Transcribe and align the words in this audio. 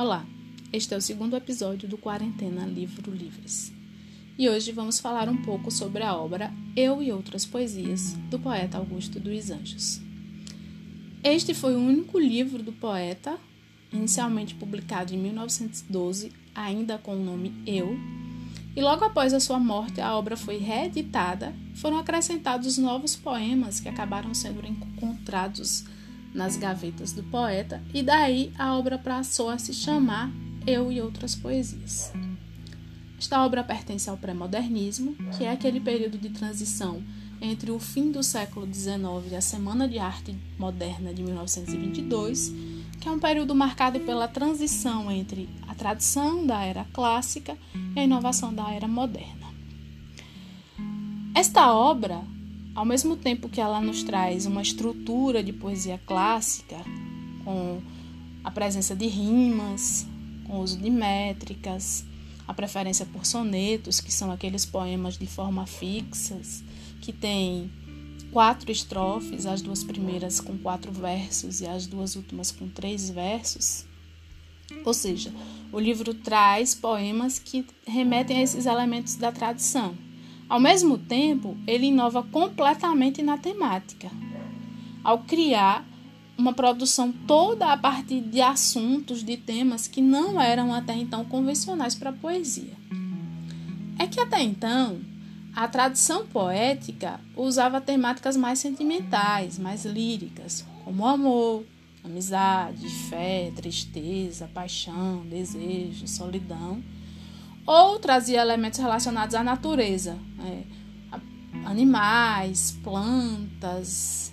Olá, 0.00 0.24
este 0.72 0.94
é 0.94 0.96
o 0.96 1.00
segundo 1.00 1.34
episódio 1.34 1.88
do 1.88 1.98
Quarentena 1.98 2.64
Livro 2.64 3.10
Livres. 3.10 3.72
E 4.38 4.48
hoje 4.48 4.70
vamos 4.70 5.00
falar 5.00 5.28
um 5.28 5.42
pouco 5.42 5.72
sobre 5.72 6.04
a 6.04 6.14
obra 6.14 6.52
Eu 6.76 7.02
e 7.02 7.10
Outras 7.10 7.44
Poesias, 7.44 8.12
do 8.30 8.38
poeta 8.38 8.78
Augusto 8.78 9.18
dos 9.18 9.50
Anjos. 9.50 10.00
Este 11.24 11.52
foi 11.52 11.74
o 11.74 11.80
único 11.80 12.16
livro 12.16 12.62
do 12.62 12.70
poeta, 12.70 13.40
inicialmente 13.92 14.54
publicado 14.54 15.12
em 15.12 15.18
1912, 15.18 16.30
ainda 16.54 16.96
com 16.98 17.16
o 17.16 17.24
nome 17.24 17.52
Eu, 17.66 17.98
e 18.76 18.80
logo 18.80 19.04
após 19.04 19.34
a 19.34 19.40
sua 19.40 19.58
morte 19.58 20.00
a 20.00 20.16
obra 20.16 20.36
foi 20.36 20.58
reeditada, 20.58 21.52
foram 21.74 21.98
acrescentados 21.98 22.78
novos 22.78 23.16
poemas 23.16 23.80
que 23.80 23.88
acabaram 23.88 24.32
sendo 24.32 24.64
encontrados 24.64 25.84
nas 26.34 26.56
gavetas 26.56 27.12
do 27.12 27.22
poeta, 27.24 27.82
e 27.92 28.02
daí 28.02 28.52
a 28.58 28.76
obra 28.76 28.98
passou 28.98 29.48
a 29.48 29.58
se 29.58 29.72
chamar 29.72 30.30
Eu 30.66 30.92
e 30.92 31.00
Outras 31.00 31.34
Poesias. 31.34 32.12
Esta 33.18 33.44
obra 33.44 33.64
pertence 33.64 34.08
ao 34.08 34.16
pré-modernismo, 34.16 35.16
que 35.36 35.44
é 35.44 35.50
aquele 35.50 35.80
período 35.80 36.16
de 36.16 36.30
transição 36.30 37.02
entre 37.40 37.70
o 37.70 37.78
fim 37.78 38.10
do 38.10 38.22
século 38.22 38.66
XIX 38.72 39.32
e 39.32 39.36
a 39.36 39.40
Semana 39.40 39.88
de 39.88 39.98
Arte 39.98 40.36
Moderna 40.58 41.12
de 41.12 41.22
1922, 41.22 42.52
que 43.00 43.08
é 43.08 43.10
um 43.10 43.18
período 43.18 43.54
marcado 43.54 44.00
pela 44.00 44.28
transição 44.28 45.10
entre 45.10 45.48
a 45.66 45.74
tradição 45.74 46.46
da 46.46 46.62
era 46.62 46.84
clássica 46.92 47.56
e 47.94 48.00
a 48.00 48.04
inovação 48.04 48.52
da 48.52 48.70
era 48.72 48.88
moderna. 48.88 49.46
Esta 51.34 51.72
obra 51.72 52.22
ao 52.78 52.84
mesmo 52.84 53.16
tempo 53.16 53.48
que 53.48 53.60
ela 53.60 53.80
nos 53.80 54.04
traz 54.04 54.46
uma 54.46 54.62
estrutura 54.62 55.42
de 55.42 55.52
poesia 55.52 56.00
clássica, 56.06 56.76
com 57.44 57.82
a 58.44 58.52
presença 58.52 58.94
de 58.94 59.08
rimas, 59.08 60.06
com 60.46 60.58
o 60.58 60.62
uso 60.62 60.78
de 60.78 60.88
métricas, 60.88 62.04
a 62.46 62.54
preferência 62.54 63.04
por 63.04 63.26
sonetos, 63.26 64.00
que 64.00 64.12
são 64.12 64.30
aqueles 64.30 64.64
poemas 64.64 65.18
de 65.18 65.26
forma 65.26 65.66
fixas, 65.66 66.62
que 67.00 67.12
têm 67.12 67.68
quatro 68.30 68.70
estrofes, 68.70 69.44
as 69.44 69.60
duas 69.60 69.82
primeiras 69.82 70.38
com 70.38 70.56
quatro 70.56 70.92
versos 70.92 71.60
e 71.60 71.66
as 71.66 71.84
duas 71.84 72.14
últimas 72.14 72.52
com 72.52 72.68
três 72.68 73.10
versos. 73.10 73.84
Ou 74.84 74.94
seja, 74.94 75.34
o 75.72 75.80
livro 75.80 76.14
traz 76.14 76.76
poemas 76.76 77.40
que 77.40 77.66
remetem 77.84 78.38
a 78.38 78.42
esses 78.42 78.66
elementos 78.66 79.16
da 79.16 79.32
tradição 79.32 79.96
ao 80.48 80.58
mesmo 80.58 80.96
tempo, 80.96 81.56
ele 81.66 81.86
inova 81.86 82.22
completamente 82.22 83.22
na 83.22 83.36
temática, 83.36 84.10
ao 85.04 85.18
criar 85.18 85.86
uma 86.38 86.52
produção 86.52 87.12
toda 87.26 87.72
a 87.72 87.76
partir 87.76 88.20
de 88.20 88.40
assuntos, 88.40 89.22
de 89.22 89.36
temas 89.36 89.86
que 89.86 90.00
não 90.00 90.40
eram 90.40 90.72
até 90.72 90.94
então 90.94 91.24
convencionais 91.24 91.94
para 91.94 92.10
a 92.10 92.12
poesia. 92.12 92.72
É 93.98 94.06
que 94.06 94.20
até 94.20 94.40
então, 94.40 95.00
a 95.54 95.66
tradição 95.66 96.26
poética 96.26 97.20
usava 97.36 97.80
temáticas 97.80 98.36
mais 98.36 98.60
sentimentais, 98.60 99.58
mais 99.58 99.84
líricas, 99.84 100.64
como 100.84 101.04
amor, 101.04 101.64
amizade, 102.04 102.88
fé, 103.10 103.52
tristeza, 103.54 104.48
paixão, 104.54 105.26
desejo, 105.26 106.06
solidão 106.06 106.80
ou 107.68 107.98
trazia 107.98 108.40
elementos 108.40 108.78
relacionados 108.78 109.34
à 109.34 109.44
natureza, 109.44 110.18
é, 110.42 110.62
animais, 111.66 112.78
plantas. 112.82 114.32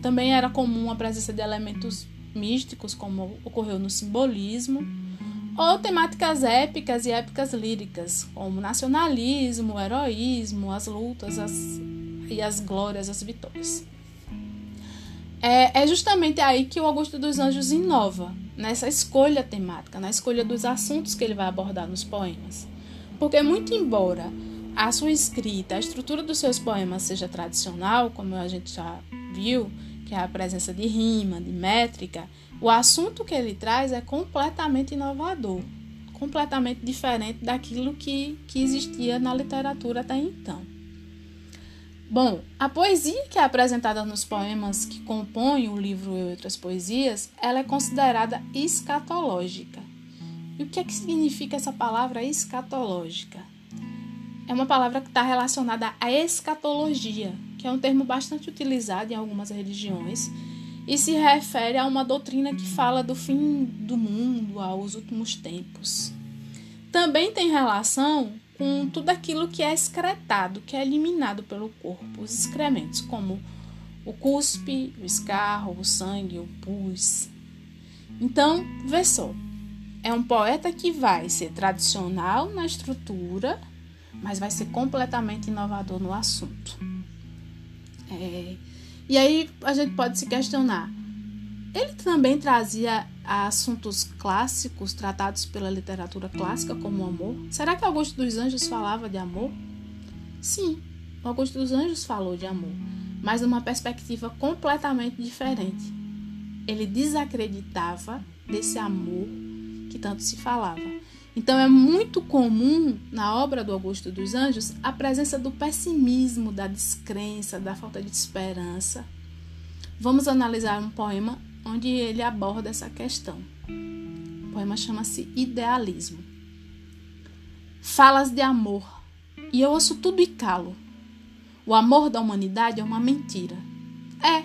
Também 0.00 0.32
era 0.32 0.48
comum 0.48 0.88
a 0.88 0.94
presença 0.94 1.32
de 1.32 1.42
elementos 1.42 2.06
místicos, 2.32 2.94
como 2.94 3.40
ocorreu 3.44 3.76
no 3.76 3.90
simbolismo, 3.90 4.86
ou 5.58 5.80
temáticas 5.80 6.44
épicas 6.44 7.06
e 7.06 7.10
épicas 7.10 7.52
líricas, 7.52 8.28
como 8.32 8.60
nacionalismo, 8.60 9.80
heroísmo, 9.80 10.70
as 10.70 10.86
lutas 10.86 11.40
as, 11.40 11.50
e 12.30 12.40
as 12.40 12.60
glórias, 12.60 13.08
as 13.08 13.20
vitórias. 13.20 13.84
É, 15.42 15.82
é 15.82 15.86
justamente 15.88 16.40
aí 16.40 16.66
que 16.66 16.80
o 16.80 16.86
Augusto 16.86 17.18
dos 17.18 17.40
Anjos 17.40 17.72
inova, 17.72 18.32
nessa 18.62 18.88
escolha 18.88 19.42
temática, 19.42 19.98
na 19.98 20.08
escolha 20.08 20.44
dos 20.44 20.64
assuntos 20.64 21.14
que 21.14 21.24
ele 21.24 21.34
vai 21.34 21.46
abordar 21.46 21.86
nos 21.86 22.04
poemas. 22.04 22.66
Porque, 23.18 23.42
muito 23.42 23.74
embora 23.74 24.32
a 24.74 24.90
sua 24.90 25.10
escrita, 25.10 25.74
a 25.74 25.80
estrutura 25.80 26.22
dos 26.22 26.38
seus 26.38 26.58
poemas 26.58 27.02
seja 27.02 27.28
tradicional, 27.28 28.10
como 28.10 28.34
a 28.34 28.48
gente 28.48 28.72
já 28.72 29.00
viu, 29.34 29.70
que 30.06 30.14
é 30.14 30.18
a 30.18 30.28
presença 30.28 30.72
de 30.72 30.86
rima, 30.86 31.40
de 31.40 31.50
métrica, 31.50 32.28
o 32.60 32.70
assunto 32.70 33.24
que 33.24 33.34
ele 33.34 33.54
traz 33.54 33.92
é 33.92 34.00
completamente 34.00 34.94
inovador, 34.94 35.60
completamente 36.12 36.80
diferente 36.84 37.44
daquilo 37.44 37.94
que, 37.94 38.38
que 38.46 38.62
existia 38.62 39.18
na 39.18 39.34
literatura 39.34 40.00
até 40.00 40.16
então. 40.16 40.62
Bom, 42.12 42.42
a 42.58 42.68
poesia 42.68 43.26
que 43.30 43.38
é 43.38 43.42
apresentada 43.42 44.04
nos 44.04 44.22
poemas 44.22 44.84
que 44.84 45.00
compõem 45.00 45.70
o 45.70 45.80
livro 45.80 46.14
e 46.14 46.24
Outras 46.24 46.58
Poesias, 46.58 47.32
ela 47.40 47.60
é 47.60 47.64
considerada 47.64 48.42
escatológica. 48.52 49.80
E 50.58 50.62
o 50.62 50.68
que 50.68 50.78
é 50.78 50.84
que 50.84 50.92
significa 50.92 51.56
essa 51.56 51.72
palavra 51.72 52.22
escatológica? 52.22 53.38
É 54.46 54.52
uma 54.52 54.66
palavra 54.66 55.00
que 55.00 55.08
está 55.08 55.22
relacionada 55.22 55.94
à 55.98 56.12
escatologia, 56.12 57.34
que 57.56 57.66
é 57.66 57.72
um 57.72 57.78
termo 57.78 58.04
bastante 58.04 58.50
utilizado 58.50 59.10
em 59.10 59.16
algumas 59.16 59.48
religiões 59.48 60.30
e 60.86 60.98
se 60.98 61.12
refere 61.12 61.78
a 61.78 61.86
uma 61.86 62.04
doutrina 62.04 62.54
que 62.54 62.66
fala 62.66 63.02
do 63.02 63.14
fim 63.14 63.64
do 63.64 63.96
mundo, 63.96 64.60
aos 64.60 64.94
últimos 64.96 65.34
tempos. 65.34 66.12
Também 66.92 67.32
tem 67.32 67.50
relação 67.50 68.34
com 68.62 68.88
tudo 68.88 69.08
aquilo 69.08 69.48
que 69.48 69.60
é 69.60 69.74
excretado, 69.74 70.60
que 70.60 70.76
é 70.76 70.82
eliminado 70.82 71.42
pelo 71.42 71.70
corpo, 71.82 72.22
os 72.22 72.32
excrementos, 72.32 73.00
como 73.00 73.42
o 74.06 74.12
cuspe, 74.12 74.94
o 75.02 75.04
escarro, 75.04 75.76
o 75.76 75.84
sangue, 75.84 76.38
o 76.38 76.46
pus. 76.60 77.28
Então, 78.20 78.64
vê 78.86 79.04
só, 79.04 79.34
é 80.00 80.12
um 80.12 80.22
poeta 80.22 80.72
que 80.72 80.92
vai 80.92 81.28
ser 81.28 81.50
tradicional 81.50 82.50
na 82.50 82.64
estrutura, 82.64 83.60
mas 84.14 84.38
vai 84.38 84.48
ser 84.48 84.66
completamente 84.66 85.48
inovador 85.50 85.98
no 85.98 86.12
assunto. 86.12 86.78
É, 88.08 88.54
e 89.08 89.18
aí 89.18 89.50
a 89.62 89.74
gente 89.74 89.94
pode 89.94 90.20
se 90.20 90.26
questionar: 90.26 90.88
ele 91.74 91.94
também 91.94 92.38
trazia 92.38 93.06
assuntos 93.24 94.04
clássicos 94.18 94.92
tratados 94.92 95.46
pela 95.46 95.70
literatura 95.70 96.28
clássica, 96.28 96.74
como 96.74 97.02
o 97.02 97.06
amor? 97.06 97.34
Será 97.50 97.76
que 97.76 97.84
Augusto 97.84 98.22
dos 98.22 98.36
Anjos 98.36 98.66
falava 98.66 99.08
de 99.08 99.16
amor? 99.16 99.50
Sim, 100.40 100.82
Augusto 101.24 101.58
dos 101.58 101.72
Anjos 101.72 102.04
falou 102.04 102.36
de 102.36 102.46
amor, 102.46 102.72
mas 103.22 103.40
numa 103.40 103.60
perspectiva 103.60 104.28
completamente 104.38 105.22
diferente. 105.22 105.92
Ele 106.66 106.86
desacreditava 106.86 108.22
desse 108.46 108.78
amor 108.78 109.26
que 109.88 109.98
tanto 109.98 110.22
se 110.22 110.36
falava. 110.36 110.80
Então 111.34 111.58
é 111.58 111.68
muito 111.68 112.20
comum 112.20 112.98
na 113.10 113.34
obra 113.34 113.64
do 113.64 113.72
Augusto 113.72 114.12
dos 114.12 114.34
Anjos 114.34 114.74
a 114.82 114.92
presença 114.92 115.38
do 115.38 115.50
pessimismo, 115.50 116.52
da 116.52 116.66
descrença, 116.66 117.58
da 117.58 117.74
falta 117.74 118.02
de 118.02 118.10
esperança. 118.10 119.06
Vamos 119.98 120.28
analisar 120.28 120.82
um 120.82 120.90
poema 120.90 121.38
onde 121.64 121.88
ele 121.88 122.22
aborda 122.22 122.70
essa 122.70 122.90
questão. 122.90 123.38
O 124.48 124.52
poema 124.52 124.76
chama-se 124.76 125.32
Idealismo. 125.34 126.22
Falas 127.80 128.30
de 128.30 128.40
amor, 128.40 129.02
e 129.52 129.60
eu 129.60 129.70
ouço 129.70 129.96
tudo 129.96 130.20
e 130.20 130.26
calo. 130.26 130.76
O 131.66 131.74
amor 131.74 132.10
da 132.10 132.20
humanidade 132.20 132.80
é 132.80 132.84
uma 132.84 133.00
mentira. 133.00 133.56
É, 134.22 134.44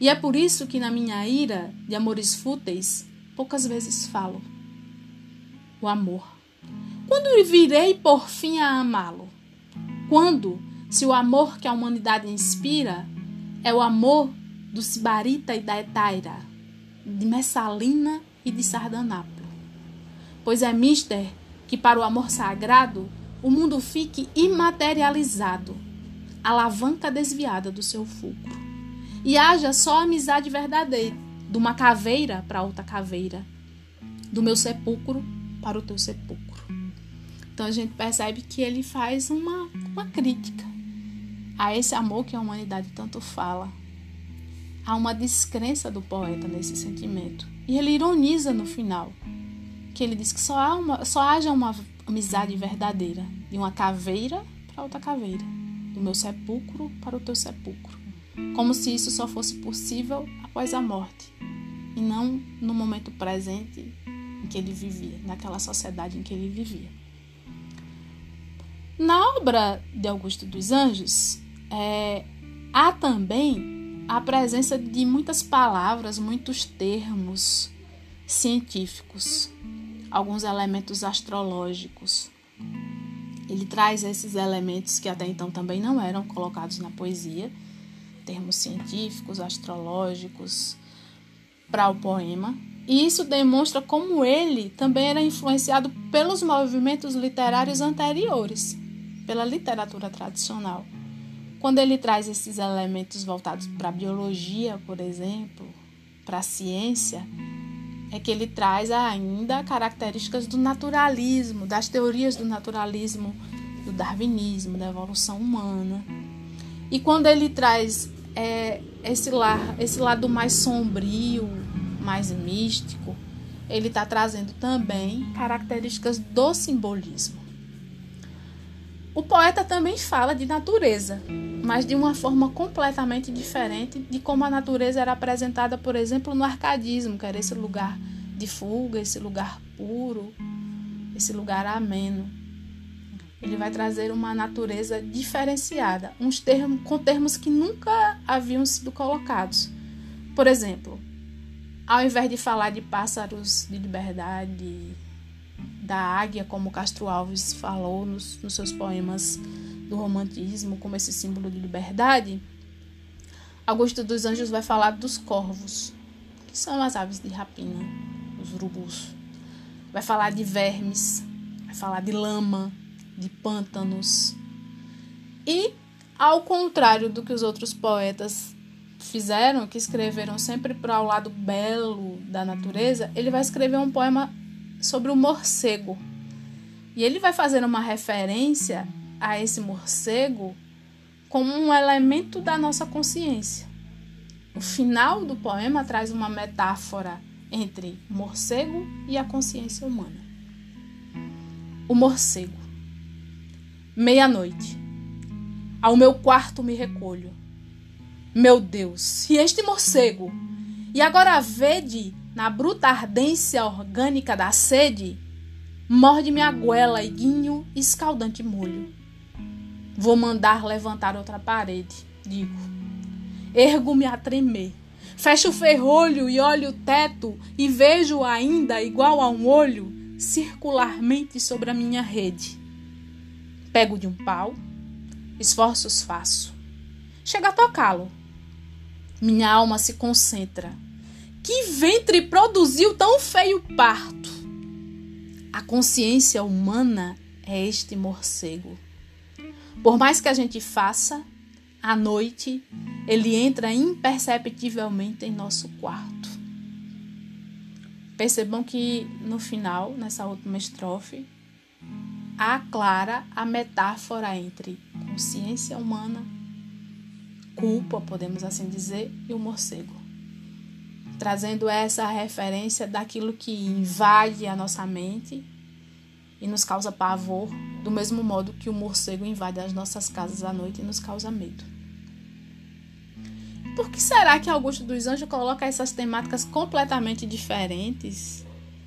e 0.00 0.08
é 0.08 0.14
por 0.14 0.34
isso 0.36 0.66
que 0.66 0.80
na 0.80 0.90
minha 0.90 1.26
ira 1.26 1.74
de 1.86 1.94
amores 1.94 2.34
fúteis 2.34 3.08
poucas 3.36 3.66
vezes 3.66 4.06
falo. 4.06 4.42
O 5.80 5.88
amor. 5.88 6.26
Quando 7.06 7.44
virei 7.46 7.94
por 7.94 8.28
fim 8.28 8.58
a 8.58 8.80
amá-lo? 8.80 9.28
Quando, 10.08 10.60
se 10.90 11.04
o 11.04 11.12
amor 11.12 11.58
que 11.58 11.68
a 11.68 11.72
humanidade 11.72 12.28
inspira 12.28 13.06
é 13.62 13.72
o 13.72 13.80
amor 13.80 14.30
do 14.74 14.82
Sibarita 14.82 15.54
e 15.54 15.60
da 15.60 15.80
Etaira, 15.80 16.34
de 17.06 17.24
Messalina 17.24 18.20
e 18.44 18.50
de 18.50 18.64
Sardanápio. 18.64 19.46
Pois 20.42 20.62
é 20.62 20.72
mister 20.72 21.28
que 21.68 21.76
para 21.76 22.00
o 22.00 22.02
amor 22.02 22.28
sagrado 22.28 23.08
o 23.40 23.52
mundo 23.52 23.80
fique 23.80 24.28
imaterializado, 24.34 25.76
alavanca 26.42 27.08
desviada 27.08 27.70
do 27.70 27.84
seu 27.84 28.04
fulcro, 28.04 28.52
e 29.24 29.38
haja 29.38 29.72
só 29.72 30.02
amizade 30.02 30.50
verdadeira, 30.50 31.16
de 31.48 31.56
uma 31.56 31.74
caveira 31.74 32.44
para 32.48 32.62
outra 32.62 32.82
caveira, 32.82 33.46
do 34.32 34.42
meu 34.42 34.56
sepulcro 34.56 35.24
para 35.62 35.78
o 35.78 35.82
teu 35.82 35.96
sepulcro. 35.96 36.64
Então 37.52 37.64
a 37.64 37.70
gente 37.70 37.94
percebe 37.94 38.42
que 38.42 38.60
ele 38.60 38.82
faz 38.82 39.30
uma, 39.30 39.70
uma 39.92 40.06
crítica 40.06 40.64
a 41.56 41.76
esse 41.76 41.94
amor 41.94 42.24
que 42.24 42.34
a 42.34 42.40
humanidade 42.40 42.88
tanto 42.88 43.20
fala 43.20 43.83
Há 44.86 44.94
uma 44.94 45.14
descrença 45.14 45.90
do 45.90 46.02
poeta 46.02 46.46
nesse 46.46 46.76
sentimento. 46.76 47.48
E 47.66 47.78
ele 47.78 47.92
ironiza 47.92 48.52
no 48.52 48.66
final, 48.66 49.12
que 49.94 50.04
ele 50.04 50.14
diz 50.14 50.32
que 50.32 50.40
só, 50.40 50.58
há 50.58 50.74
uma, 50.74 51.04
só 51.04 51.20
haja 51.22 51.50
uma 51.50 51.74
amizade 52.06 52.54
verdadeira, 52.56 53.24
de 53.50 53.56
uma 53.56 53.72
caveira 53.72 54.44
para 54.74 54.82
outra 54.82 55.00
caveira, 55.00 55.44
do 55.94 56.00
meu 56.00 56.14
sepulcro 56.14 56.90
para 57.00 57.16
o 57.16 57.20
teu 57.20 57.34
sepulcro, 57.34 57.98
como 58.54 58.74
se 58.74 58.94
isso 58.94 59.10
só 59.10 59.26
fosse 59.26 59.54
possível 59.56 60.28
após 60.42 60.74
a 60.74 60.82
morte, 60.82 61.32
e 61.96 62.00
não 62.00 62.40
no 62.60 62.74
momento 62.74 63.10
presente 63.12 63.94
em 64.06 64.46
que 64.46 64.58
ele 64.58 64.72
vivia, 64.72 65.18
naquela 65.24 65.58
sociedade 65.58 66.18
em 66.18 66.22
que 66.22 66.34
ele 66.34 66.50
vivia. 66.50 66.90
Na 68.98 69.36
obra 69.36 69.82
de 69.92 70.06
Augusto 70.06 70.44
dos 70.44 70.70
Anjos, 70.70 71.40
é, 71.70 72.24
há 72.72 72.92
também 72.92 73.73
a 74.08 74.20
presença 74.20 74.78
de 74.78 75.04
muitas 75.04 75.42
palavras, 75.42 76.18
muitos 76.18 76.64
termos 76.64 77.70
científicos, 78.26 79.50
alguns 80.10 80.44
elementos 80.44 81.02
astrológicos. 81.02 82.30
Ele 83.48 83.66
traz 83.66 84.04
esses 84.04 84.34
elementos 84.34 84.98
que 84.98 85.08
até 85.08 85.26
então 85.26 85.50
também 85.50 85.80
não 85.80 86.00
eram 86.00 86.26
colocados 86.26 86.78
na 86.78 86.90
poesia, 86.90 87.50
termos 88.24 88.56
científicos, 88.56 89.40
astrológicos, 89.40 90.76
para 91.70 91.88
o 91.88 91.94
poema. 91.94 92.54
E 92.86 93.06
isso 93.06 93.24
demonstra 93.24 93.80
como 93.80 94.24
ele 94.24 94.70
também 94.70 95.08
era 95.08 95.22
influenciado 95.22 95.90
pelos 96.10 96.42
movimentos 96.42 97.14
literários 97.14 97.80
anteriores 97.80 98.76
pela 99.26 99.44
literatura 99.44 100.10
tradicional. 100.10 100.84
Quando 101.64 101.78
ele 101.78 101.96
traz 101.96 102.28
esses 102.28 102.58
elementos 102.58 103.24
voltados 103.24 103.66
para 103.66 103.88
a 103.88 103.90
biologia, 103.90 104.78
por 104.84 105.00
exemplo, 105.00 105.66
para 106.22 106.40
a 106.40 106.42
ciência, 106.42 107.26
é 108.12 108.20
que 108.20 108.30
ele 108.30 108.46
traz 108.46 108.90
ainda 108.90 109.64
características 109.64 110.46
do 110.46 110.58
naturalismo, 110.58 111.66
das 111.66 111.88
teorias 111.88 112.36
do 112.36 112.44
naturalismo, 112.44 113.34
do 113.82 113.92
darwinismo, 113.92 114.76
da 114.76 114.90
evolução 114.90 115.38
humana. 115.38 116.04
E 116.90 117.00
quando 117.00 117.28
ele 117.28 117.48
traz 117.48 118.10
é, 118.36 118.82
esse, 119.02 119.30
esse 119.78 119.98
lado 120.00 120.28
mais 120.28 120.52
sombrio, 120.52 121.48
mais 121.98 122.30
místico, 122.30 123.16
ele 123.70 123.88
está 123.88 124.04
trazendo 124.04 124.52
também 124.60 125.32
características 125.32 126.18
do 126.18 126.52
simbolismo. 126.52 127.42
O 129.14 129.22
poeta 129.22 129.64
também 129.64 129.96
fala 129.96 130.34
de 130.34 130.44
natureza, 130.44 131.22
mas 131.64 131.86
de 131.86 131.94
uma 131.94 132.14
forma 132.14 132.50
completamente 132.50 133.32
diferente 133.32 133.98
de 133.98 134.18
como 134.18 134.44
a 134.44 134.50
natureza 134.50 135.00
era 135.00 135.12
apresentada, 135.12 135.78
por 135.78 135.96
exemplo, 135.96 136.34
no 136.34 136.44
arcadismo, 136.44 137.18
que 137.18 137.24
era 137.24 137.38
esse 137.38 137.54
lugar 137.54 137.98
de 138.36 138.46
fuga, 138.46 139.00
esse 139.00 139.18
lugar 139.18 139.60
puro, 139.74 140.34
esse 141.16 141.32
lugar 141.32 141.66
ameno. 141.66 142.28
Ele 143.40 143.56
vai 143.56 143.70
trazer 143.70 144.12
uma 144.12 144.34
natureza 144.34 145.00
diferenciada, 145.00 146.12
uns 146.20 146.38
termos 146.38 146.82
com 146.82 146.98
termos 146.98 147.38
que 147.38 147.48
nunca 147.48 148.20
haviam 148.26 148.64
sido 148.66 148.92
colocados. 148.92 149.70
Por 150.36 150.46
exemplo, 150.46 151.00
ao 151.86 152.04
invés 152.04 152.28
de 152.28 152.36
falar 152.36 152.70
de 152.70 152.82
pássaros 152.82 153.66
de 153.70 153.78
liberdade, 153.78 154.94
da 155.82 155.96
águia, 155.96 156.44
como 156.44 156.70
Castro 156.70 157.08
Alves 157.08 157.54
falou 157.54 158.04
nos, 158.04 158.40
nos 158.42 158.54
seus 158.54 158.72
poemas 158.72 159.38
do 159.88 159.96
romantismo, 159.96 160.76
como 160.76 160.96
esse 160.96 161.12
símbolo 161.12 161.50
de 161.50 161.58
liberdade, 161.58 162.40
Augusto 163.66 164.04
dos 164.04 164.26
Anjos 164.26 164.50
vai 164.50 164.60
falar 164.60 164.90
dos 164.90 165.16
corvos, 165.16 165.90
que 166.46 166.58
são 166.58 166.82
as 166.82 166.96
aves 166.96 167.18
de 167.18 167.28
rapina, 167.28 167.80
os 168.42 168.52
urubus. 168.52 169.08
Vai 169.90 170.02
falar 170.02 170.32
de 170.32 170.44
vermes, 170.44 171.24
vai 171.64 171.74
falar 171.74 172.00
de 172.02 172.12
lama, 172.12 172.70
de 173.16 173.30
pântanos. 173.30 174.36
E, 175.46 175.72
ao 176.18 176.42
contrário 176.42 177.08
do 177.08 177.22
que 177.22 177.32
os 177.32 177.42
outros 177.42 177.72
poetas 177.72 178.54
fizeram, 178.98 179.66
que 179.66 179.78
escreveram 179.78 180.38
sempre 180.38 180.74
para 180.74 181.00
o 181.00 181.06
lado 181.06 181.30
belo 181.30 182.18
da 182.26 182.44
natureza, 182.44 183.10
ele 183.16 183.30
vai 183.30 183.40
escrever 183.40 183.78
um 183.78 183.90
poema 183.90 184.30
sobre 184.78 185.10
o 185.10 185.16
morcego. 185.16 185.96
E 186.94 187.02
ele 187.02 187.18
vai 187.18 187.32
fazer 187.32 187.64
uma 187.64 187.80
referência 187.80 188.86
a 189.20 189.40
esse 189.40 189.60
morcego 189.60 190.54
como 191.28 191.52
um 191.52 191.72
elemento 191.72 192.40
da 192.40 192.56
nossa 192.56 192.86
consciência. 192.86 193.66
O 194.54 194.60
final 194.60 195.24
do 195.24 195.34
poema 195.34 195.84
traz 195.84 196.12
uma 196.12 196.28
metáfora 196.28 197.20
entre 197.50 197.98
morcego 198.08 198.86
e 199.08 199.18
a 199.18 199.24
consciência 199.24 199.86
humana. 199.86 200.20
O 201.88 201.94
morcego. 201.94 202.58
Meia-noite. 203.96 204.78
Ao 205.82 205.96
meu 205.96 206.14
quarto 206.14 206.62
me 206.62 206.74
recolho. 206.74 207.32
Meu 208.34 208.60
Deus, 208.60 209.28
e 209.28 209.36
este 209.36 209.62
morcego? 209.62 210.32
E 210.94 211.00
agora 211.00 211.40
vede 211.40 212.14
na 212.34 212.50
bruta 212.50 212.88
ardência 212.88 213.64
orgânica 213.64 214.36
da 214.36 214.50
sede, 214.50 215.16
morde-me 215.88 216.40
a 216.40 216.50
goela 216.50 217.02
e 217.02 217.10
guinho 217.10 217.66
escaldante 217.76 218.42
molho. 218.42 218.92
Vou 219.96 220.16
mandar 220.16 220.64
levantar 220.64 221.16
outra 221.16 221.38
parede, 221.38 221.94
digo. 222.26 222.58
Ergo-me 223.54 224.04
a 224.04 224.16
tremer. 224.16 224.74
Fecho 225.16 225.50
o 225.50 225.52
ferrolho 225.52 226.28
e 226.28 226.40
olho 226.40 226.70
o 226.70 226.72
teto 226.72 227.38
e 227.56 227.68
vejo 227.68 228.24
ainda, 228.24 228.82
igual 228.82 229.20
a 229.20 229.30
um 229.30 229.46
olho, 229.46 229.92
circularmente 230.18 231.38
sobre 231.38 231.70
a 231.70 231.74
minha 231.74 232.02
rede. 232.02 232.58
Pego 233.72 233.98
de 233.98 234.06
um 234.06 234.12
pau, 234.12 234.54
esforços 235.38 236.02
faço. 236.02 236.52
Chega 237.24 237.48
a 237.48 237.52
tocá-lo. 237.52 238.10
Minha 239.20 239.50
alma 239.50 239.78
se 239.78 239.94
concentra 239.94 240.72
que 241.44 241.64
ventre 241.64 242.22
produziu 242.22 242.94
tão 242.94 243.20
feio 243.20 243.62
parto? 243.76 244.30
A 245.52 245.60
consciência 245.60 246.42
humana 246.42 247.16
é 247.46 247.66
este 247.66 247.94
morcego. 247.94 248.78
Por 249.84 249.98
mais 249.98 250.18
que 250.18 250.28
a 250.28 250.34
gente 250.34 250.60
faça, 250.62 251.22
à 251.82 251.94
noite 251.94 252.64
ele 253.06 253.34
entra 253.34 253.70
imperceptivelmente 253.70 255.26
em 255.26 255.30
nosso 255.30 255.68
quarto. 255.78 256.30
Percebam 258.16 258.64
que 258.64 259.06
no 259.20 259.38
final, 259.38 259.92
nessa 259.92 260.24
última 260.24 260.56
estrofe, 260.56 261.26
há 262.38 262.60
clara 262.60 263.26
a 263.36 263.44
metáfora 263.44 264.34
entre 264.34 264.78
consciência 265.06 265.76
humana, 265.76 266.24
culpa, 267.54 268.00
podemos 268.00 268.42
assim 268.42 268.70
dizer, 268.70 269.12
e 269.28 269.34
o 269.34 269.38
morcego 269.38 270.02
trazendo 271.18 271.68
essa 271.68 272.06
referência 272.06 272.86
daquilo 272.86 273.32
que 273.32 273.52
invade 273.52 274.46
a 274.46 274.56
nossa 274.56 274.84
mente 274.84 275.44
e 276.40 276.46
nos 276.46 276.64
causa 276.64 276.92
pavor, 276.92 277.48
do 277.82 277.90
mesmo 277.90 278.22
modo 278.22 278.52
que 278.54 278.68
o 278.68 278.72
morcego 278.72 279.24
invade 279.24 279.60
as 279.60 279.72
nossas 279.72 280.08
casas 280.08 280.42
à 280.42 280.52
noite 280.52 280.80
e 280.80 280.84
nos 280.84 281.00
causa 281.00 281.30
medo. 281.30 281.64
Por 283.76 283.90
que 283.90 284.00
será 284.00 284.38
que 284.38 284.48
Augusto 284.48 284.84
dos 284.84 285.06
Anjos 285.06 285.28
coloca 285.28 285.66
essas 285.66 285.90
temáticas 285.90 286.44
completamente 286.44 287.26
diferentes, 287.26 288.44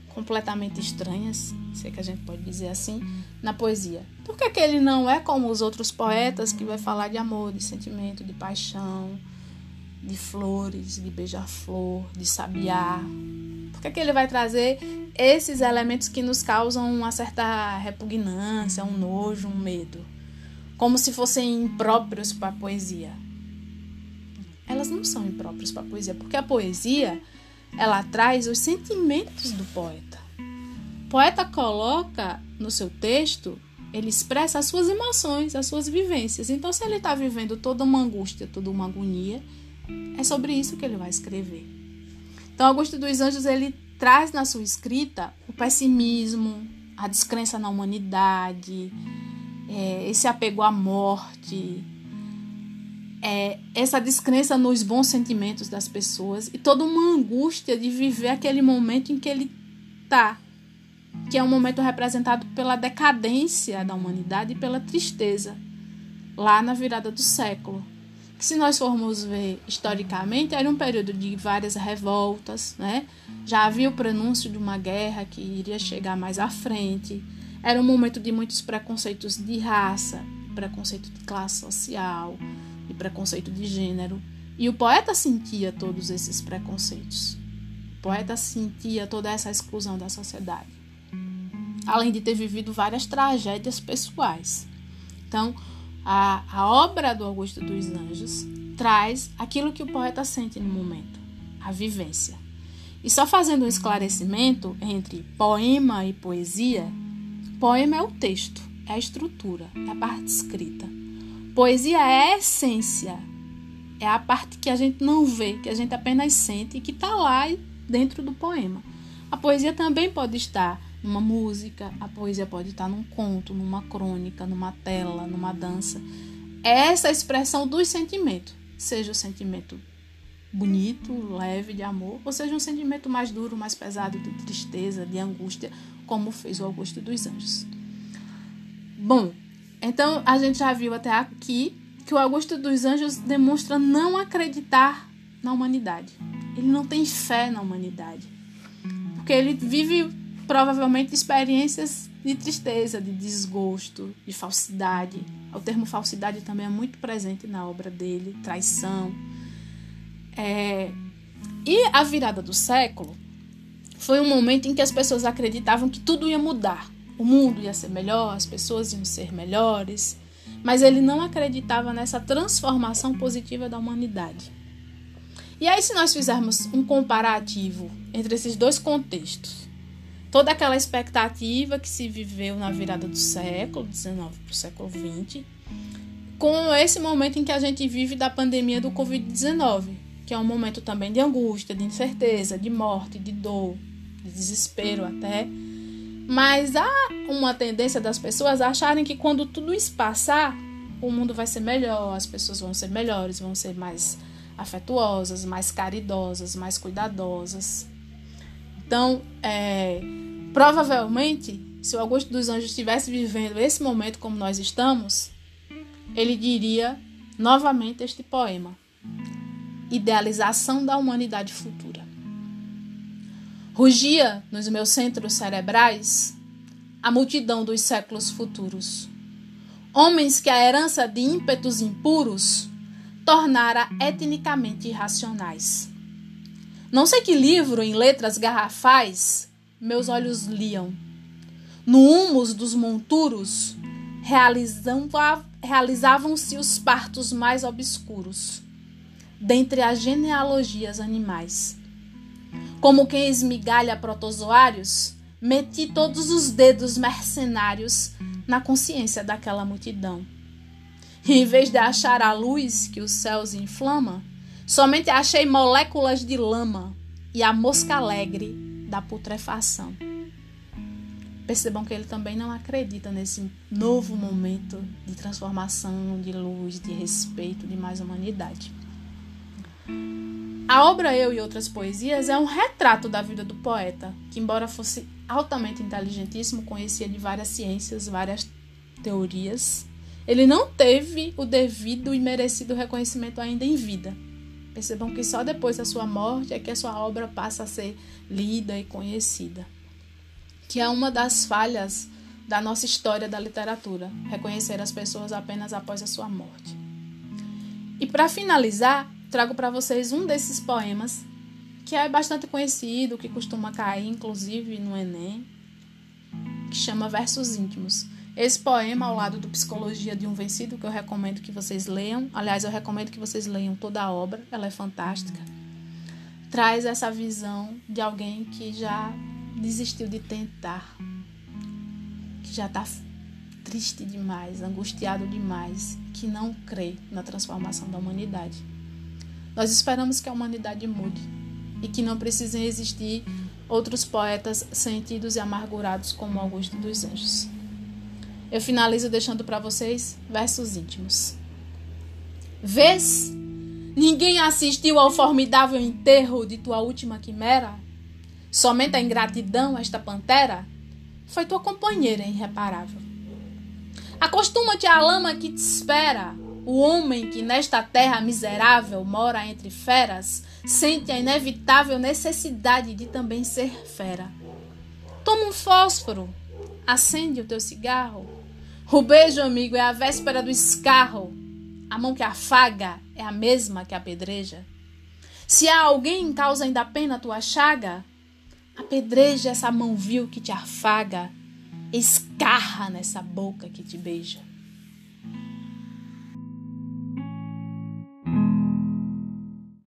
completamente 0.09 0.79
estranhas, 0.79 1.53
se 1.73 1.87
é 1.87 1.91
que 1.91 1.99
a 1.99 2.03
gente 2.03 2.21
pode 2.23 2.41
dizer 2.41 2.69
assim, 2.69 3.03
na 3.41 3.53
poesia? 3.53 4.05
Por 4.23 4.37
que, 4.37 4.49
que 4.49 4.59
ele 4.59 4.79
não 4.79 5.09
é 5.09 5.19
como 5.19 5.49
os 5.49 5.61
outros 5.61 5.91
poetas 5.91 6.53
que 6.53 6.63
vai 6.63 6.77
falar 6.77 7.09
de 7.09 7.17
amor, 7.17 7.51
de 7.51 7.61
sentimento, 7.61 8.23
de 8.23 8.33
paixão, 8.33 9.19
de 10.01 10.15
flores, 10.15 10.95
de 10.95 11.09
beija-flor, 11.09 12.05
de 12.13 12.25
sabiá? 12.25 13.01
Que, 13.87 13.93
que 13.93 13.99
ele 13.99 14.13
vai 14.13 14.27
trazer 14.27 14.79
esses 15.15 15.61
elementos 15.61 16.07
que 16.07 16.21
nos 16.21 16.43
causam 16.43 16.93
uma 16.93 17.11
certa 17.11 17.77
repugnância, 17.77 18.83
um 18.83 18.97
nojo, 18.97 19.47
um 19.47 19.57
medo? 19.57 20.05
Como 20.77 20.97
se 20.97 21.11
fossem 21.11 21.63
impróprios 21.63 22.33
para 22.33 22.49
a 22.49 22.51
poesia. 22.51 23.11
Elas 24.67 24.89
não 24.89 25.03
são 25.03 25.25
impróprios 25.25 25.71
para 25.71 25.81
a 25.83 25.85
poesia, 25.85 26.13
porque 26.13 26.35
a 26.35 26.43
poesia 26.43 27.21
ela 27.77 28.03
traz 28.03 28.47
os 28.47 28.59
sentimentos 28.59 29.51
do 29.51 29.63
poeta. 29.73 30.19
O 31.05 31.09
poeta 31.09 31.45
coloca 31.45 32.41
no 32.59 32.69
seu 32.69 32.89
texto, 32.89 33.57
ele 33.93 34.09
expressa 34.09 34.59
as 34.59 34.65
suas 34.65 34.89
emoções, 34.89 35.55
as 35.55 35.65
suas 35.65 35.87
vivências. 35.87 36.49
Então, 36.49 36.73
se 36.73 36.83
ele 36.83 36.95
está 36.95 37.15
vivendo 37.15 37.55
toda 37.55 37.83
uma 37.83 37.99
angústia, 37.99 38.47
toda 38.51 38.69
uma 38.69 38.85
agonia, 38.85 39.41
é 40.17 40.23
sobre 40.23 40.51
isso 40.51 40.75
que 40.75 40.83
ele 40.83 40.97
vai 40.97 41.09
escrever. 41.09 41.76
Então, 42.57 42.65
Augusto 42.65 42.97
dos 42.97 43.21
Anjos 43.21 43.45
ele 43.45 43.71
traz 43.99 44.31
na 44.31 44.43
sua 44.43 44.63
escrita 44.63 45.31
o 45.47 45.53
pessimismo, 45.53 46.67
a 46.97 47.07
descrença 47.07 47.59
na 47.59 47.69
humanidade, 47.69 48.91
é, 49.69 50.09
esse 50.09 50.27
apego 50.27 50.63
à 50.63 50.71
morte, 50.71 51.83
é, 53.21 53.59
essa 53.75 54.01
descrença 54.01 54.57
nos 54.57 54.81
bons 54.81 55.05
sentimentos 55.05 55.69
das 55.69 55.87
pessoas 55.87 56.49
e 56.51 56.57
toda 56.57 56.83
uma 56.83 57.13
angústia 57.13 57.77
de 57.77 57.91
viver 57.91 58.29
aquele 58.29 58.63
momento 58.63 59.11
em 59.11 59.19
que 59.19 59.29
ele 59.29 59.51
está, 60.03 60.39
que 61.29 61.37
é 61.37 61.43
um 61.43 61.47
momento 61.47 61.79
representado 61.79 62.43
pela 62.55 62.75
decadência 62.75 63.85
da 63.85 63.93
humanidade 63.93 64.53
e 64.53 64.55
pela 64.55 64.79
tristeza, 64.79 65.55
lá 66.35 66.59
na 66.63 66.73
virada 66.73 67.11
do 67.11 67.21
século. 67.21 67.85
Se 68.39 68.55
nós 68.55 68.77
formos 68.77 69.23
ver 69.23 69.59
historicamente, 69.67 70.53
era 70.53 70.69
um 70.69 70.75
período 70.75 71.11
de 71.11 71.35
várias 71.35 71.75
revoltas, 71.75 72.75
né? 72.77 73.07
Já 73.45 73.65
havia 73.65 73.89
o 73.89 73.93
prenúncio 73.93 74.49
de 74.49 74.57
uma 74.57 74.77
guerra 74.77 75.25
que 75.25 75.41
iria 75.41 75.79
chegar 75.79 76.15
mais 76.15 76.37
à 76.37 76.47
frente. 76.47 77.23
Era 77.63 77.81
um 77.81 77.83
momento 77.83 78.19
de 78.19 78.31
muitos 78.31 78.61
preconceitos 78.61 79.37
de 79.37 79.57
raça, 79.57 80.23
preconceito 80.53 81.09
de 81.09 81.25
classe 81.25 81.61
social, 81.61 82.37
e 82.87 82.93
preconceito 82.93 83.51
de 83.51 83.65
gênero. 83.65 84.21
E 84.57 84.69
o 84.69 84.73
poeta 84.73 85.15
sentia 85.15 85.71
todos 85.71 86.11
esses 86.11 86.39
preconceitos. 86.39 87.37
O 87.97 88.01
poeta 88.01 88.37
sentia 88.37 89.07
toda 89.07 89.31
essa 89.31 89.49
exclusão 89.49 89.97
da 89.97 90.09
sociedade. 90.09 90.69
Além 91.85 92.11
de 92.11 92.21
ter 92.21 92.35
vivido 92.35 92.71
várias 92.71 93.05
tragédias 93.05 93.79
pessoais. 93.79 94.67
Então, 95.27 95.55
a, 96.09 96.41
a 96.49 96.65
obra 96.65 97.13
do 97.13 97.25
Augusto 97.25 97.59
dos 97.59 97.87
Anjos 97.87 98.45
traz 98.77 99.29
aquilo 99.37 99.73
que 99.73 99.83
o 99.83 99.91
poeta 99.91 100.23
sente 100.23 100.57
no 100.57 100.73
momento, 100.73 101.19
a 101.59 101.69
vivência. 101.69 102.37
E 103.03 103.09
só 103.09 103.27
fazendo 103.27 103.65
um 103.65 103.67
esclarecimento 103.67 104.77
entre 104.79 105.23
poema 105.37 106.05
e 106.05 106.13
poesia, 106.13 106.89
poema 107.59 107.97
é 107.97 108.01
o 108.01 108.07
texto, 108.09 108.61
é 108.87 108.93
a 108.93 108.97
estrutura, 108.97 109.69
é 109.75 109.91
a 109.91 109.95
parte 109.95 110.27
escrita. 110.27 110.87
Poesia 111.53 111.97
é 111.97 112.35
a 112.35 112.37
essência, 112.37 113.19
é 113.99 114.07
a 114.07 114.17
parte 114.17 114.59
que 114.59 114.69
a 114.69 114.77
gente 114.77 115.03
não 115.03 115.25
vê, 115.25 115.57
que 115.57 115.67
a 115.67 115.75
gente 115.75 115.93
apenas 115.93 116.31
sente 116.31 116.77
e 116.77 116.81
que 116.81 116.91
está 116.91 117.13
lá 117.15 117.49
dentro 117.89 118.23
do 118.23 118.31
poema. 118.31 118.81
A 119.29 119.35
poesia 119.35 119.73
também 119.73 120.09
pode 120.09 120.37
estar 120.37 120.79
numa 121.03 121.21
música, 121.21 121.93
a 121.99 122.07
poesia 122.07 122.45
pode 122.45 122.69
estar 122.69 122.87
num 122.87 123.03
conto, 123.03 123.53
numa 123.53 123.83
crônica, 123.83 124.45
numa 124.45 124.71
tela, 124.83 125.27
numa 125.27 125.53
dança. 125.53 126.01
É 126.63 126.87
essa 126.87 127.09
expressão 127.09 127.67
dos 127.67 127.87
sentimentos, 127.87 128.55
seja 128.77 129.11
o 129.11 129.15
sentimento 129.15 129.79
bonito, 130.51 131.13
leve 131.35 131.73
de 131.73 131.83
amor, 131.83 132.19
ou 132.25 132.31
seja 132.31 132.55
um 132.55 132.59
sentimento 132.59 133.09
mais 133.09 133.31
duro, 133.31 133.55
mais 133.55 133.75
pesado 133.75 134.17
de 134.17 134.31
tristeza, 134.43 135.05
de 135.05 135.19
angústia, 135.19 135.71
como 136.05 136.31
fez 136.31 136.59
o 136.59 136.65
Augusto 136.65 136.99
dos 136.99 137.27
Anjos. 137.27 137.65
Bom, 138.97 139.31
então, 139.81 140.23
a 140.25 140.37
gente 140.37 140.57
já 140.57 140.73
viu 140.73 140.93
até 140.93 141.11
aqui 141.11 141.77
que 142.05 142.13
o 142.13 142.17
Augusto 142.17 142.57
dos 142.57 142.85
Anjos 142.85 143.17
demonstra 143.17 143.77
não 143.77 144.17
acreditar 144.17 145.09
na 145.43 145.53
humanidade. 145.53 146.13
Ele 146.55 146.67
não 146.67 146.85
tem 146.85 147.05
fé 147.05 147.51
na 147.51 147.61
humanidade. 147.61 148.27
Porque 149.15 149.33
ele 149.33 149.53
vive 149.53 150.09
provavelmente 150.47 151.13
experiências 151.13 152.09
de 152.23 152.33
tristeza, 152.35 153.01
de 153.01 153.11
desgosto, 153.11 154.15
de 154.25 154.33
falsidade. 154.33 155.19
O 155.53 155.59
termo 155.59 155.85
falsidade 155.85 156.41
também 156.41 156.65
é 156.65 156.69
muito 156.69 156.97
presente 156.97 157.45
na 157.45 157.67
obra 157.67 157.91
dele, 157.91 158.35
traição. 158.43 159.13
É... 160.35 160.91
E 161.65 161.89
a 161.91 162.03
virada 162.03 162.41
do 162.41 162.53
século 162.53 163.15
foi 163.97 164.19
um 164.19 164.27
momento 164.27 164.67
em 164.67 164.73
que 164.73 164.81
as 164.81 164.91
pessoas 164.91 165.25
acreditavam 165.25 165.89
que 165.89 165.99
tudo 165.99 166.27
ia 166.27 166.39
mudar 166.39 166.89
o 167.17 167.25
mundo 167.25 167.61
ia 167.61 167.73
ser 167.73 167.89
melhor, 167.89 168.35
as 168.35 168.45
pessoas 168.45 168.93
iam 168.93 169.03
ser 169.03 169.33
melhores, 169.33 170.17
mas 170.63 170.81
ele 170.81 171.01
não 171.01 171.21
acreditava 171.21 171.91
nessa 171.91 172.19
transformação 172.19 173.17
positiva 173.17 173.67
da 173.67 173.77
humanidade. 173.77 174.51
E 175.59 175.67
aí, 175.67 175.81
se 175.81 175.93
nós 175.95 176.13
fizermos 176.13 176.67
um 176.67 176.83
comparativo 176.83 177.89
entre 178.13 178.35
esses 178.35 178.55
dois 178.55 178.77
contextos, 178.77 179.66
toda 180.31 180.51
aquela 180.51 180.75
expectativa 180.75 181.79
que 181.79 181.89
se 181.89 182.07
viveu 182.07 182.55
na 182.57 182.71
virada 182.71 183.07
do 183.07 183.15
século 183.15 183.87
XIX 183.91 184.15
para 184.15 184.51
o 184.51 184.53
século 184.53 184.89
XX, 184.89 185.43
com 186.37 186.73
esse 186.75 186.99
momento 186.99 187.39
em 187.39 187.43
que 187.43 187.51
a 187.51 187.59
gente 187.59 187.87
vive 187.87 188.15
da 188.15 188.29
pandemia 188.29 188.79
do 188.79 188.91
Covid-19, 188.91 189.89
que 190.25 190.33
é 190.33 190.37
um 190.37 190.43
momento 190.43 190.81
também 190.81 191.11
de 191.11 191.19
angústia, 191.19 191.73
de 191.73 191.83
incerteza, 191.83 192.57
de 192.57 192.69
morte, 192.69 193.17
de 193.17 193.31
dor, 193.31 193.75
de 194.23 194.29
desespero 194.29 195.05
até 195.05 195.47
mas 196.27 196.75
há 196.75 196.91
uma 197.29 197.53
tendência 197.53 198.01
das 198.01 198.19
pessoas 198.19 198.59
acharem 198.59 199.05
que 199.05 199.15
quando 199.15 199.45
tudo 199.45 199.73
isso 199.73 199.93
passar, 199.93 200.53
o 201.01 201.09
mundo 201.09 201.33
vai 201.33 201.47
ser 201.47 201.61
melhor, 201.61 202.13
as 202.13 202.25
pessoas 202.25 202.59
vão 202.59 202.73
ser 202.73 202.89
melhores, 202.89 203.39
vão 203.39 203.55
ser 203.55 203.73
mais 203.73 204.17
afetuosas, 204.57 205.45
mais 205.45 205.71
caridosas, 205.71 206.53
mais 206.53 206.77
cuidadosas. 206.77 207.87
Então, 208.87 209.21
é, 209.43 209.99
provavelmente, 210.53 211.59
se 211.81 211.97
o 211.97 211.99
Augusto 211.99 212.31
dos 212.31 212.47
Anjos 212.47 212.69
estivesse 212.69 213.11
vivendo 213.11 213.57
esse 213.57 213.83
momento 213.83 214.17
como 214.17 214.37
nós 214.37 214.59
estamos, 214.59 215.29
ele 216.15 216.37
diria 216.37 216.97
novamente 217.37 218.01
este 218.01 218.23
poema: 218.23 218.77
Idealização 219.91 220.85
da 220.85 220.95
humanidade 220.95 221.51
futura. 221.51 222.07
Rugia 223.73 224.41
nos 224.49 224.69
meus 224.69 224.87
centros 224.87 225.33
cerebrais 225.33 226.33
a 227.03 227.11
multidão 227.11 227.65
dos 227.65 227.81
séculos 227.81 228.31
futuros. 228.31 229.09
Homens 229.93 230.39
que 230.39 230.49
a 230.49 230.63
herança 230.65 231.05
de 231.07 231.19
ímpetos 231.19 231.81
impuros 231.81 232.69
tornara 233.25 233.89
etnicamente 233.99 234.87
irracionais. 234.87 235.89
Não 236.91 237.05
sei 237.05 237.21
que 237.21 237.35
livro 237.35 237.81
em 237.81 237.93
letras 237.93 238.37
garrafais 238.37 239.49
meus 239.79 240.09
olhos 240.09 240.45
liam. 240.45 240.93
No 241.85 241.99
humus 241.99 242.53
dos 242.53 242.73
monturos 242.73 243.75
realizavam-se 245.61 246.57
os 246.57 246.79
partos 246.79 247.31
mais 247.31 247.63
obscuros, 247.63 248.61
dentre 249.39 249.81
as 249.81 250.01
genealogias 250.01 250.99
animais 250.99 251.77
como 252.79 253.07
quem 253.07 253.27
esmigalha 253.27 253.95
protozoários, 253.95 255.13
meti 255.41 255.87
todos 255.87 256.29
os 256.29 256.51
dedos 256.51 256.97
mercenários 256.97 258.11
na 258.47 258.61
consciência 258.61 259.23
daquela 259.23 259.65
multidão. 259.65 260.25
E, 261.25 261.33
em 261.33 261.45
vez 261.45 261.69
de 261.69 261.77
achar 261.77 262.21
a 262.21 262.31
luz 262.33 262.87
que 262.87 263.01
os 263.01 263.11
céus 263.11 263.53
inflama, 263.53 264.23
somente 264.67 265.09
achei 265.09 265.45
moléculas 265.45 266.25
de 266.25 266.35
lama 266.35 266.93
e 267.33 267.41
a 267.41 267.53
mosca 267.53 267.95
alegre 267.95 268.53
da 268.89 269.01
putrefação. 269.01 269.95
Percebam 271.47 271.85
que 271.85 271.93
ele 271.93 272.03
também 272.03 272.35
não 272.35 272.51
acredita 272.51 273.09
nesse 273.09 273.49
novo 273.71 274.17
momento 274.17 274.83
de 275.05 275.15
transformação, 275.15 276.19
de 276.21 276.33
luz, 276.33 276.81
de 276.81 276.91
respeito, 276.91 277.65
de 277.65 277.77
mais 277.77 278.01
humanidade. 278.01 278.73
A 280.67 280.83
obra 280.83 281.15
Eu 281.15 281.31
e 281.31 281.39
Outras 281.39 281.69
Poesias 281.69 282.27
é 282.27 282.37
um 282.37 282.43
retrato 282.43 283.07
da 283.07 283.21
vida 283.21 283.45
do 283.45 283.55
poeta, 283.55 284.13
que, 284.29 284.41
embora 284.41 284.67
fosse 284.67 285.07
altamente 285.29 285.81
inteligentíssimo, 285.81 286.63
conhecia 286.63 287.07
de 287.07 287.17
várias 287.17 287.47
ciências, 287.47 288.09
várias 288.09 288.49
teorias, 289.01 289.85
ele 290.27 290.45
não 290.45 290.67
teve 290.67 291.33
o 291.37 291.45
devido 291.45 292.13
e 292.13 292.19
merecido 292.19 292.75
reconhecimento 292.75 293.39
ainda 293.39 293.63
em 293.63 293.77
vida. 293.77 294.26
Percebam 294.77 295.11
que 295.11 295.23
só 295.23 295.43
depois 295.43 295.77
da 295.77 295.83
sua 295.83 296.05
morte 296.05 296.53
é 296.53 296.59
que 296.59 296.69
a 296.69 296.75
sua 296.75 296.99
obra 296.99 297.27
passa 297.27 297.63
a 297.63 297.65
ser 297.65 297.97
lida 298.29 298.77
e 298.77 298.83
conhecida. 298.83 299.65
Que 300.69 300.79
é 300.79 300.87
uma 300.87 301.09
das 301.09 301.47
falhas 301.47 302.07
da 302.47 302.61
nossa 302.61 302.85
história 302.85 303.27
da 303.27 303.39
literatura, 303.39 304.11
reconhecer 304.29 304.79
as 304.79 304.91
pessoas 304.91 305.33
apenas 305.33 305.73
após 305.73 306.03
a 306.03 306.05
sua 306.05 306.29
morte. 306.29 306.77
E 307.99 308.05
para 308.05 308.29
finalizar, 308.29 309.11
trago 309.31 309.55
para 309.55 309.71
vocês 309.71 310.11
um 310.11 310.27
desses 310.27 310.59
poemas 310.59 311.25
que 311.83 311.95
é 311.95 312.07
bastante 312.07 312.45
conhecido, 312.45 313.17
que 313.17 313.29
costuma 313.29 313.71
cair 313.71 314.07
inclusive 314.07 314.77
no 314.77 314.95
Enem, 314.95 315.43
que 316.69 316.77
chama 316.77 317.09
Versos 317.09 317.55
Íntimos. 317.55 318.05
Esse 318.37 318.59
poema, 318.59 319.07
ao 319.07 319.15
lado 319.15 319.39
do 319.39 319.47
Psicologia 319.47 320.15
de 320.15 320.27
um 320.27 320.33
Vencido, 320.35 320.77
que 320.77 320.85
eu 320.85 320.91
recomendo 320.91 321.41
que 321.41 321.51
vocês 321.51 321.87
leiam, 321.87 322.29
aliás, 322.31 322.63
eu 322.63 322.69
recomendo 322.69 323.09
que 323.09 323.17
vocês 323.17 323.47
leiam 323.47 323.75
toda 323.75 323.99
a 323.99 324.11
obra, 324.11 324.45
ela 324.51 324.67
é 324.67 324.69
fantástica, 324.69 325.39
traz 326.51 326.85
essa 326.85 327.09
visão 327.09 327.75
de 327.89 327.99
alguém 327.99 328.45
que 328.45 328.71
já 328.71 329.11
desistiu 329.59 330.07
de 330.07 330.19
tentar, 330.19 330.95
que 332.43 332.53
já 332.53 332.67
está 332.67 332.85
triste 333.63 334.05
demais, 334.05 334.61
angustiado 334.61 335.25
demais, 335.25 335.97
que 336.13 336.27
não 336.27 336.53
crê 336.53 336.95
na 337.09 337.23
transformação 337.23 337.89
da 337.89 337.97
humanidade. 337.97 338.63
Nós 339.55 339.71
esperamos 339.71 340.21
que 340.21 340.29
a 340.29 340.31
humanidade 340.31 340.85
mude 340.85 341.21
e 341.81 341.87
que 341.87 342.03
não 342.03 342.19
precisem 342.19 342.65
existir 342.65 343.23
outros 343.67 344.05
poetas 344.05 344.63
sentidos 344.71 345.35
e 345.35 345.39
amargurados 345.39 346.11
como 346.11 346.39
Augusto 346.39 346.77
dos 346.77 347.03
Anjos. 347.03 347.56
Eu 348.51 348.61
finalizo 348.61 349.09
deixando 349.09 349.43
para 349.43 349.59
vocês 349.59 350.17
versos 350.29 350.77
íntimos. 350.77 351.35
Vês? 352.63 353.31
Ninguém 353.95 354.39
assistiu 354.39 354.99
ao 354.99 355.11
formidável 355.11 355.79
enterro 355.79 356.45
de 356.45 356.57
tua 356.57 356.79
última 356.79 357.19
quimera? 357.19 357.73
Somente 358.51 358.95
a 358.95 359.01
ingratidão, 359.01 359.77
esta 359.77 359.99
pantera, 359.99 360.65
foi 361.25 361.45
tua 361.45 361.59
companheira 361.59 362.23
irreparável. 362.23 363.01
Acostuma-te 364.19 364.87
à 364.87 364.99
lama 365.01 365.35
que 365.35 365.49
te 365.49 365.61
espera. 365.61 366.33
O 366.65 366.79
homem 366.79 367.29
que 367.29 367.41
nesta 367.41 367.81
terra 367.81 368.19
miserável 368.19 369.03
mora 369.03 369.45
entre 369.45 369.69
feras 369.69 370.43
sente 370.65 371.11
a 371.11 371.19
inevitável 371.19 371.97
necessidade 371.97 372.93
de 372.93 373.05
também 373.05 373.43
ser 373.43 373.69
fera. 373.69 374.29
Toma 375.23 375.47
um 375.47 375.53
fósforo, 375.53 376.33
acende 376.85 377.41
o 377.41 377.45
teu 377.45 377.59
cigarro. 377.59 378.36
O 378.89 379.01
beijo, 379.01 379.41
amigo, 379.41 379.75
é 379.75 379.81
a 379.81 379.91
véspera 379.91 380.41
do 380.41 380.49
escarro. 380.49 381.33
A 381.89 381.99
mão 381.99 382.15
que 382.15 382.23
afaga 382.23 383.01
é 383.17 383.21
a 383.21 383.33
mesma 383.33 383.83
que 383.83 383.93
apedreja. 383.93 384.65
Se 385.45 385.67
há 385.67 385.81
alguém 385.81 386.31
causa 386.31 386.63
ainda 386.63 386.85
pena 386.85 387.19
tua 387.19 387.41
chaga, 387.41 388.05
apedreja 388.77 389.49
essa 389.49 389.69
mão 389.71 389.93
vil 389.93 390.29
que 390.29 390.39
te 390.39 390.53
afaga, 390.53 391.29
escarra 391.91 392.89
nessa 392.89 393.21
boca 393.21 393.67
que 393.67 393.83
te 393.83 393.97
beija. 393.97 394.46